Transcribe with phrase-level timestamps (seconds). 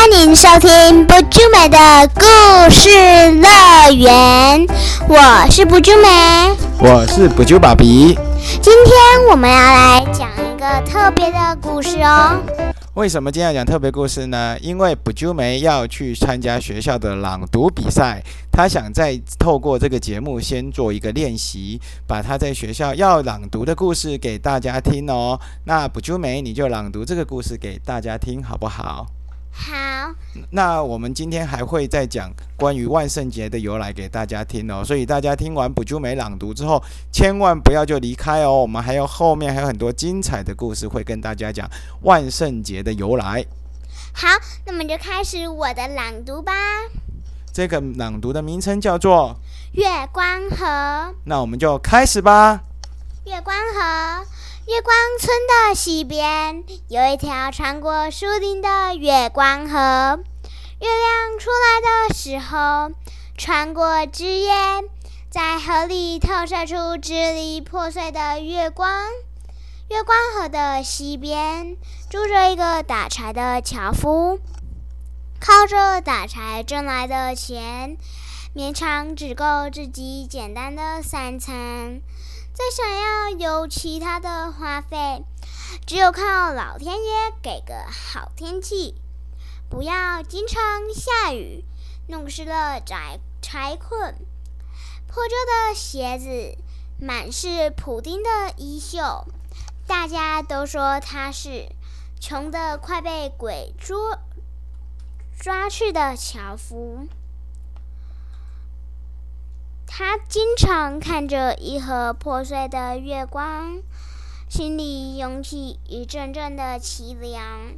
[0.00, 1.78] 欢迎收听不朱美的
[2.14, 2.24] 故
[2.70, 4.66] 事乐园，
[5.06, 8.18] 我是不朱美，我是不朱爸比。
[8.62, 8.94] 今天
[9.30, 12.40] 我们要来讲一个特别的故事哦。
[12.94, 14.56] 为什么今天要讲特别故事呢？
[14.62, 25.38] 因为不朱梅要去参加学校的朗读比赛，他想再透过这个节目先做一个练习，把他在学校要朗读的故事给大家听哦。
[25.64, 29.06] 那不朱梅，你就朗读这个故事给大家听，好不好？
[29.52, 30.14] 好，
[30.50, 36.82] 那我们今天还会再讲关于万圣节的由来给大家听哦，所以大家听完补珠美朗读之后，
[37.12, 41.68] 千万不要就离开哦，我们还有后面还有很多精彩的故事会跟大家讲
[42.02, 43.44] 万圣节的由来。
[44.12, 44.28] 好，
[44.64, 46.52] 那么就开始我的朗读吧。
[47.52, 49.36] 这个朗读的名称叫做
[49.78, 50.66] 《月光河》。
[51.24, 52.62] 那我们就开始吧。
[53.24, 54.24] 月光河。
[54.66, 59.78] 月光村的西边有一条穿过树林的月光河。
[60.80, 62.90] 月亮出来的时候，
[63.38, 64.52] 穿过枝叶，
[65.30, 69.08] 在河里透射出支离破碎的月光。
[69.88, 71.76] 月光河的西边
[72.10, 74.38] 住着一个打柴的樵夫，
[75.40, 77.96] 靠着打柴挣来的钱，
[78.54, 82.02] 勉强只够自己简单的三餐。
[82.60, 85.24] 再想要有其他的花费，
[85.86, 88.96] 只有靠老天爷给个好天气，
[89.70, 90.60] 不要经常
[90.94, 91.64] 下雨，
[92.06, 94.14] 弄湿了柴柴捆。
[95.06, 96.58] 破旧的鞋子，
[97.00, 99.26] 满是补丁的衣袖，
[99.86, 101.66] 大家都说他是
[102.20, 104.18] 穷得快被鬼捉
[105.40, 107.08] 抓去的樵夫。
[109.92, 113.82] 他经常看着一盒破碎的月光，
[114.48, 117.72] 心里涌起一阵阵的凄凉。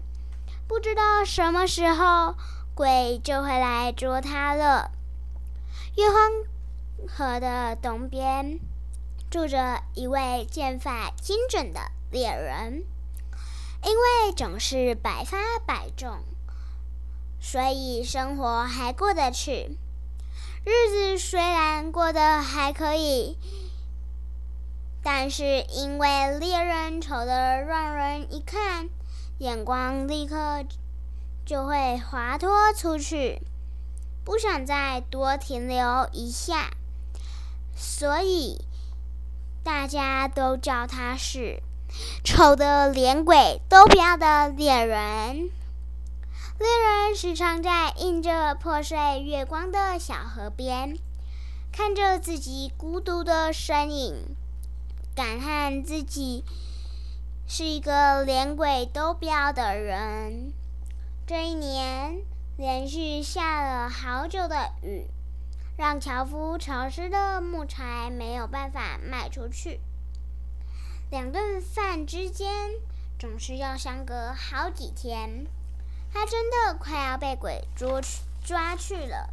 [0.69, 2.35] 不知道什么时候
[2.75, 4.91] 鬼就会来捉他了。
[5.97, 6.31] 月光
[7.09, 8.61] 河的东边
[9.31, 11.81] 住着一位剑法精准的
[12.11, 12.85] 猎人，
[13.85, 16.19] 因为总是百发百中，
[17.41, 19.79] 所以生活还过得去。
[20.65, 23.37] 日子虽然过得还可以，
[25.03, 28.89] 但是因为猎人丑得让人一看，
[29.39, 30.65] 眼光立刻
[31.45, 33.43] 就会滑脱出去，
[34.25, 36.71] 不想再多停留一下，
[37.75, 38.65] 所以
[39.65, 41.61] 大家都叫他是
[42.23, 45.51] 丑的连鬼都不要的猎人。
[46.63, 50.97] 猎人时常在映着破碎月光的小河边，
[51.73, 54.37] 看着自己孤独的身影，
[55.13, 56.45] 感叹自己
[57.49, 60.53] 是一个连鬼都不要的人。
[61.27, 62.23] 这一年
[62.57, 65.09] 连续下了好久的雨，
[65.77, 69.81] 让樵夫潮湿的木柴没有办法卖出去。
[71.11, 72.71] 两顿饭之间
[73.19, 75.49] 总是要相隔好几天。
[76.13, 78.01] 他真的快要被鬼捉
[78.45, 79.31] 抓去了。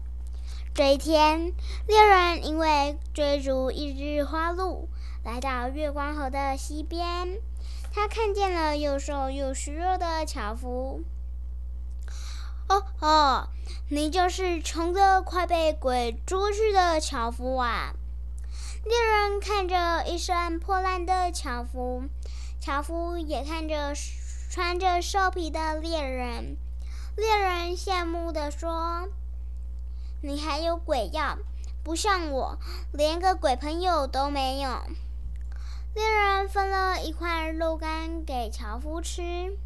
[0.73, 1.53] 这一天，
[1.87, 4.87] 猎人因为追逐一只花鹿，
[5.23, 7.39] 来到月光河的西边。
[7.91, 11.03] 他看见了又瘦又虚弱的樵夫。
[12.69, 13.47] 哦哦，
[13.89, 17.93] 你就是穷得快被鬼捉去的樵夫啊！
[18.85, 22.03] 猎人看着一身破烂的樵夫，
[22.61, 23.93] 樵夫也看着
[24.49, 26.57] 穿着兽皮的猎人。
[27.19, 29.09] 猎人羡慕地说
[30.23, 31.37] ：“你还有鬼药，
[31.83, 32.57] 不像我，
[32.93, 34.81] 连个鬼朋友都没有。”
[35.93, 39.57] 猎人分了一块肉干给樵夫吃。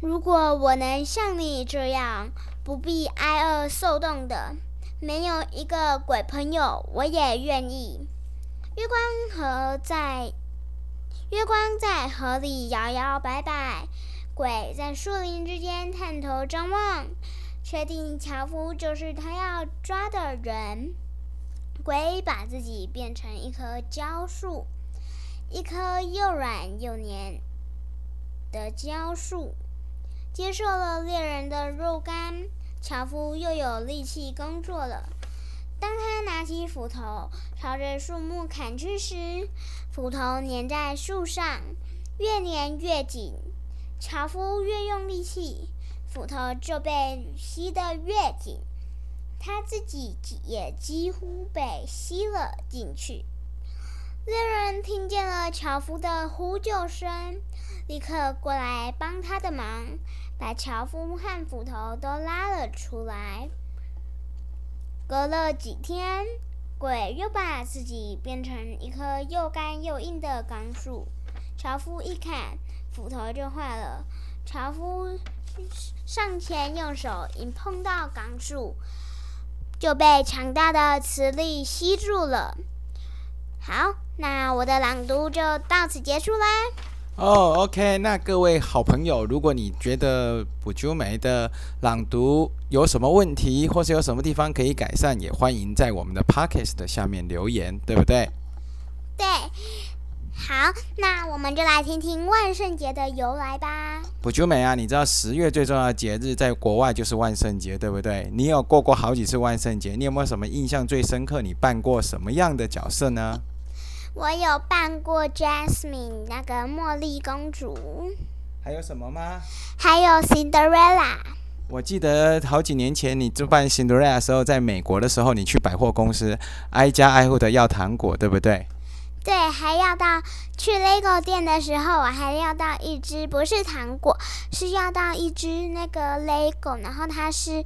[0.00, 2.30] 如果我能像你这样，
[2.64, 4.56] 不必挨饿受冻的，
[5.00, 8.08] 没有一个鬼朋友，我也愿意。
[8.76, 8.98] 月光
[9.30, 10.32] 河在，
[11.30, 13.86] 月光在河里摇摇摆摆。
[14.42, 17.06] 鬼在树林之间探头张望，
[17.62, 20.94] 确定樵夫就是他要抓的人。
[21.84, 24.66] 鬼把自己变成一棵蕉树，
[25.48, 27.40] 一棵又软又黏
[28.50, 29.54] 的蕉树，
[30.32, 32.48] 接受了猎人的肉干，
[32.80, 35.08] 樵夫又有力气工作了。
[35.78, 37.30] 当他拿起斧头
[37.60, 39.48] 朝着树木砍去时，
[39.92, 41.60] 斧头粘在树上，
[42.18, 43.34] 越粘越紧。
[44.04, 45.70] 樵夫越用力气，
[46.08, 48.58] 斧头就被吸得越紧，
[49.38, 53.24] 他自己也几乎被吸了进去。
[54.26, 57.40] 猎人听见了樵夫的呼救声，
[57.86, 59.86] 立刻过来帮他的忙，
[60.36, 63.48] 把樵夫和斧头都拉了出来。
[65.06, 66.26] 隔了几天，
[66.76, 71.06] 鬼又把自己变成一棵又干又硬的钢树。
[71.56, 72.58] 樵夫一看，
[72.92, 74.04] 斧头就坏了。
[74.44, 75.18] 樵夫
[76.04, 78.76] 上前用手一碰到钢树，
[79.78, 82.56] 就被强大的磁力吸住了。
[83.60, 86.46] 好，那我的朗读就到此结束啦。
[87.16, 91.50] 哦，OK，那各位好朋友，如果你觉得补救梅的
[91.82, 98.28] 朗读有什么问题，或是有什么地方可以改善，也欢迎在我们的 Podcast 的下面留言，对不对？
[99.16, 99.26] 对。
[100.48, 104.02] 好，那我们就来听听万圣节的由来吧。
[104.20, 108.28] 补救梅啊，你知道十月最重要的节日在国外就是万圣节，对不对？
[108.34, 111.40] 你有过过好几次万圣节，你有没有什么印象最深刻？
[111.42, 113.40] 你扮过什么样的角色呢？
[114.14, 118.10] 我有扮过 Jasmine 那个茉莉公主，
[118.64, 119.40] 还有什么吗？
[119.78, 121.18] 还有 Cinderella。
[121.68, 126.36] 我记得好几年前你就扮 Cinderella 的时候，在美国的时候，你去百货公司
[126.70, 128.66] 挨家挨户的要糖果，对不对？
[129.24, 130.22] 对，还要到
[130.56, 134.16] 去 LEGO 店的时候，我还要到一只不是糖果，
[134.52, 137.64] 是要到一只那个 LEGO，然后它是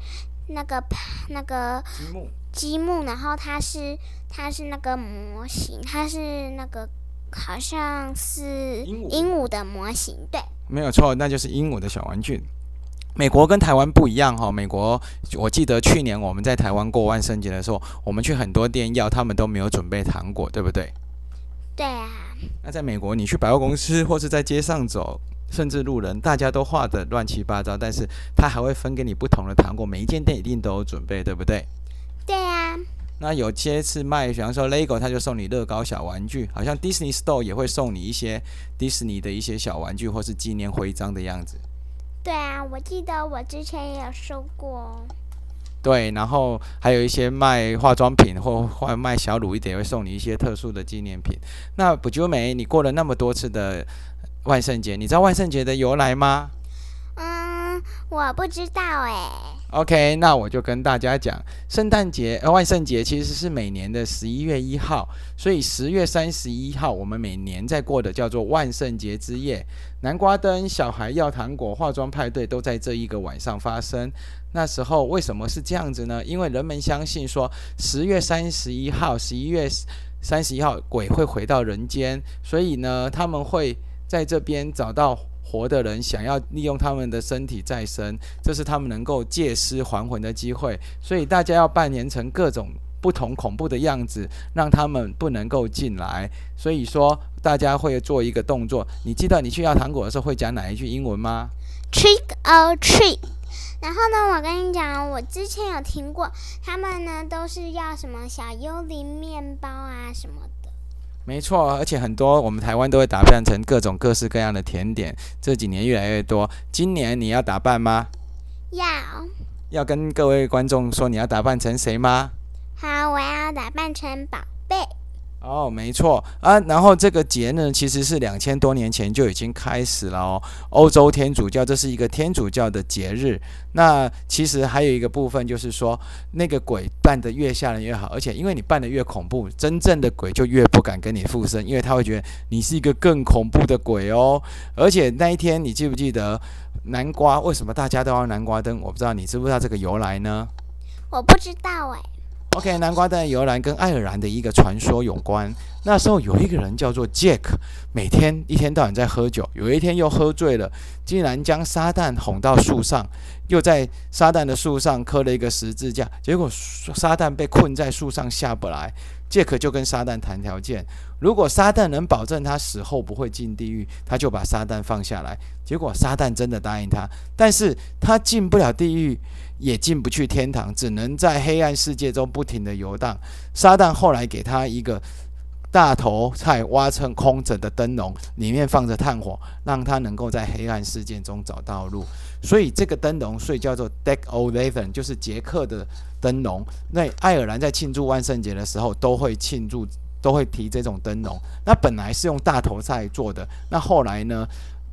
[0.49, 0.83] 那个
[1.29, 3.99] 那个积木，积木，然后它是。
[4.29, 6.87] 它是那个模型，它是那个
[7.31, 12.43] 好像是鹦鹉的模型，对，没有错，那就是鹦鹉的小玩具。
[13.15, 15.01] 美国跟台湾不一样哈，美国
[15.39, 20.93] 我记得去年我们在台湾过万圣节的时候，我们去很多店要，他们都没有准备糖果，对不对？
[21.77, 22.09] 对啊。
[22.65, 25.21] 那在美国，你去百货公司或是在街上走，
[25.53, 31.65] 甚至路人，大家都画的乱七八糟，但是他还会分给你不同的糖果，每一间店一定都有准备，对不对？
[32.27, 32.75] 对啊。
[33.19, 38.43] 那有些是卖，比方说 LEGO，他就送你乐高小玩具，好像 Disney Store 也会送你一些
[38.77, 41.57] 迪士尼的一些小玩具或是纪念徽章的样子。
[42.23, 45.01] 对啊，我记得我之前也有收过。
[45.87, 51.39] 对，然后还有一些卖化妆品或或卖小卤一点，会送你一些特殊的纪念品。
[51.77, 53.87] 那不就美，你过了那么多次的
[54.47, 56.51] 万圣节，你知道万圣节的由来吗？
[58.09, 59.29] 我不知道哎。
[59.73, 61.37] OK，那我就跟大家讲，
[61.69, 69.67] 圣诞节、万圣节其实是每年的十一月一号，所以十月三十一号我们每年在过的叫做万圣节之夜，
[70.03, 74.11] 南瓜灯、小孩要糖果、化妆派对都在这一个晚上发生。
[74.53, 76.25] 那时候为什么是这样子呢？
[76.25, 79.69] 因为人们相信说，十月三十一号、十一月
[80.23, 83.77] 三十一号鬼会回到人间，所以呢，他们会
[84.07, 85.19] 在这边找到。
[85.47, 90.77] 活的人想要利用他们的身体再生，这是他们能够借尸还魂的机会。
[91.01, 92.69] 所以大家要扮演成各种
[93.01, 96.29] 不同恐怖的样子，让他们不能够进来。
[96.57, 98.85] 所以说，大家会做一个动作。
[99.05, 101.51] 你记得你去要糖果的时候会讲哪一句英文吗
[101.93, 103.21] ？Trick or treat。
[103.81, 106.29] 然后呢，我跟你讲，我之前有听过，
[106.65, 110.43] 他们呢都是要什么小幽灵面包啊什么。
[111.27, 116.49] 没错，而且很多我们台湾都会打扮成各种各式各样的甜点，这几年越来越多。
[116.71, 118.07] 今年你要打扮吗？
[118.71, 118.87] 要。
[119.71, 122.31] 要跟各位观众说你要打扮成谁吗？
[122.77, 124.39] 好，我要打扮成宝
[124.69, 124.77] 贝。
[125.47, 130.43] 哦，没错啊，然后这个节呢，其实是两千多年前就已经开始了哦。
[130.71, 133.41] 欧洲天主教这是一个天主教的节日。
[133.73, 135.99] 那其实还有一个部分就是说，
[136.33, 144.43] 那个鬼扮得越吓人越好，而且因为你扮得越恐怖，真正的鬼就越不敢跟你附身，因为他会觉得你是一个更恐怖的鬼哦。
[144.75, 146.41] 而且那一天，你记不记得
[146.87, 147.39] 南瓜？
[147.39, 148.81] 为什么大家都要南瓜灯？
[148.81, 150.49] 我不知道你知不知道这个由来呢？
[151.11, 152.16] 我不知道哎。
[152.57, 155.53] OK，南瓜蛋的由来跟爱尔兰的一个传说有关。
[155.85, 157.43] 那时候有一个人叫做 Jack，
[157.93, 159.47] 每天一天到晚在喝酒。
[159.53, 160.73] 有一天又喝醉了，
[161.05, 163.07] 竟然将撒旦哄到树上，
[163.49, 166.11] 又在撒旦的树上刻了一个十字架。
[166.23, 168.91] 结果撒旦被困在树上下不来
[169.31, 170.83] ，Jack 就跟撒旦谈条件：
[171.21, 175.39] 如果撒旦能保证他死后不会进地狱，他就把撒旦放下来。
[175.63, 179.21] 结果撒旦真的答应他，但是他进不了地狱。
[179.59, 183.17] 也进不去天堂，只能在黑暗世界中不停地游荡。
[183.55, 185.01] 撒旦后来给他一个
[185.71, 192.05] 大头菜挖成空着的灯笼，里面放着炭火，让他能够在黑暗世界中找到路。
[192.43, 195.87] 所以这个灯笼，所以叫做 Deck o l e v e n 就是捷克的
[196.21, 196.65] 灯笼。
[196.93, 199.87] 那爱尔兰在庆祝万圣节的时候，都会庆祝，
[200.23, 201.39] 都会提这种灯笼。
[201.65, 204.47] 那本来是用大头菜做的，那后来呢？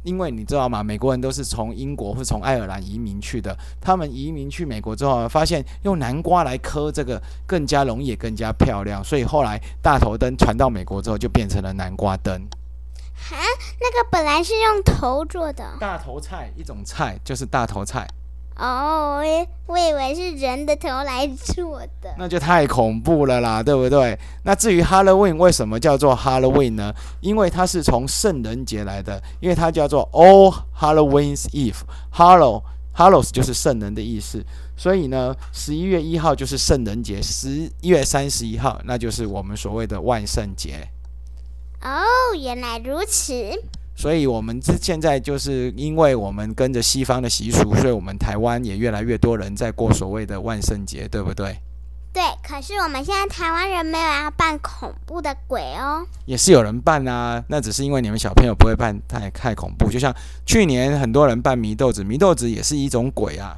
[0.03, 0.83] 因为你知道吗？
[0.83, 3.57] 美国人都是从英国或从爱尔兰移民去的。
[3.81, 12.33] 他们移民去美国之后，发现用南瓜来刻这个更加容易、更加漂亮，所以后来大头灯传到美国之后，就变成了南瓜灯。
[13.15, 13.37] 哈，
[13.79, 15.63] 那个本来是用头做的。
[15.79, 18.07] 大头菜一种菜就是大头菜。
[18.55, 19.19] 哦，
[19.65, 24.17] 我以为是人的头来做的，那就太恐怖了啦，对不对？
[24.43, 26.93] 那至于 Halloween 为什么叫做 Halloween 呢？
[27.21, 32.61] 因为它是从圣人节来的，因为它叫做 All Halloween's Eve，Hallow
[32.95, 34.45] Hallows 就是圣人的意思，
[34.77, 40.87] 所以呢，十一月一号就是圣人节，十一月三十一号那就是我们所谓的万圣节。
[41.81, 43.33] 哦，原来如此。
[43.95, 51.57] 所以，我们这现在就是因为我们跟着西方的习俗，所以我们台湾也越来越多人在过所谓的万圣节，对不对？
[52.11, 52.23] 对。
[52.43, 56.05] 可是我们现在台湾人没有要扮恐怖的鬼哦。
[56.25, 59.89] 也是有人扮啊，那只是因为你们小朋友不会扮太太恐怖。
[59.89, 60.13] 就像
[60.45, 63.57] 去年很多人扮祢豆子，祢豆子也是一种鬼啊。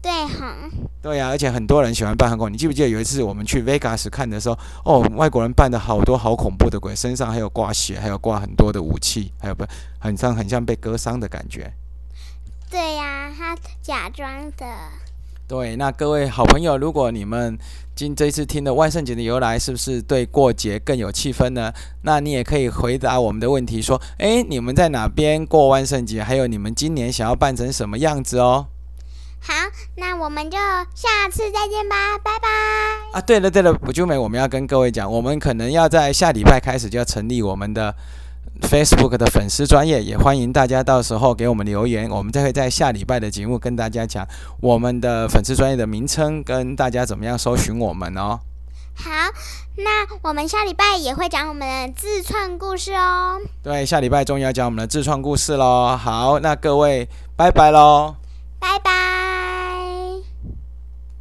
[0.00, 0.54] 对哈，
[1.02, 2.48] 对呀，而且很多人喜欢扮韩国。
[2.48, 9.64] 你记不记得有一次我们去 Vegas 看的时候，哦，外国人扮的好多好恐怖的鬼，身上还有挂血，还有挂很多的武器，还有不
[9.98, 11.72] 很像很像被割伤的感觉。
[12.70, 14.66] 对呀，他假装的。
[15.48, 17.58] 对，那各位好朋友，如果你们
[17.96, 21.72] 今这次听的万圣节的由来，是不是对过节更有气氛呢？
[22.02, 26.22] 那你也可以回答我们的问题，说，哎，你们在哪边过万圣节？
[26.22, 28.66] 还有你们今年想要扮成什么样子哦？
[29.40, 29.54] 好，
[29.96, 30.58] 那我们就
[30.94, 32.48] 下次再见吧，拜拜。
[33.12, 37.94] 啊，对了对了，不就美，我们要跟各位讲，我们可能要在下礼拜开始就要成立我们的
[38.62, 44.26] Facebook 的粉丝专业，也欢迎大家到时候给我们留言，我们再会在下礼拜的节目跟大家讲
[44.60, 48.40] 我们的粉丝专业的名称，跟大家怎么样搜寻我们哦。
[48.94, 49.10] 好，
[49.76, 53.40] 那我们下礼拜也会讲我们的自创故事哦。
[53.62, 55.96] 对，下礼拜终于要讲我们的自创故事喽。
[55.96, 58.16] 好，那各位拜拜喽，
[58.58, 59.07] 拜拜。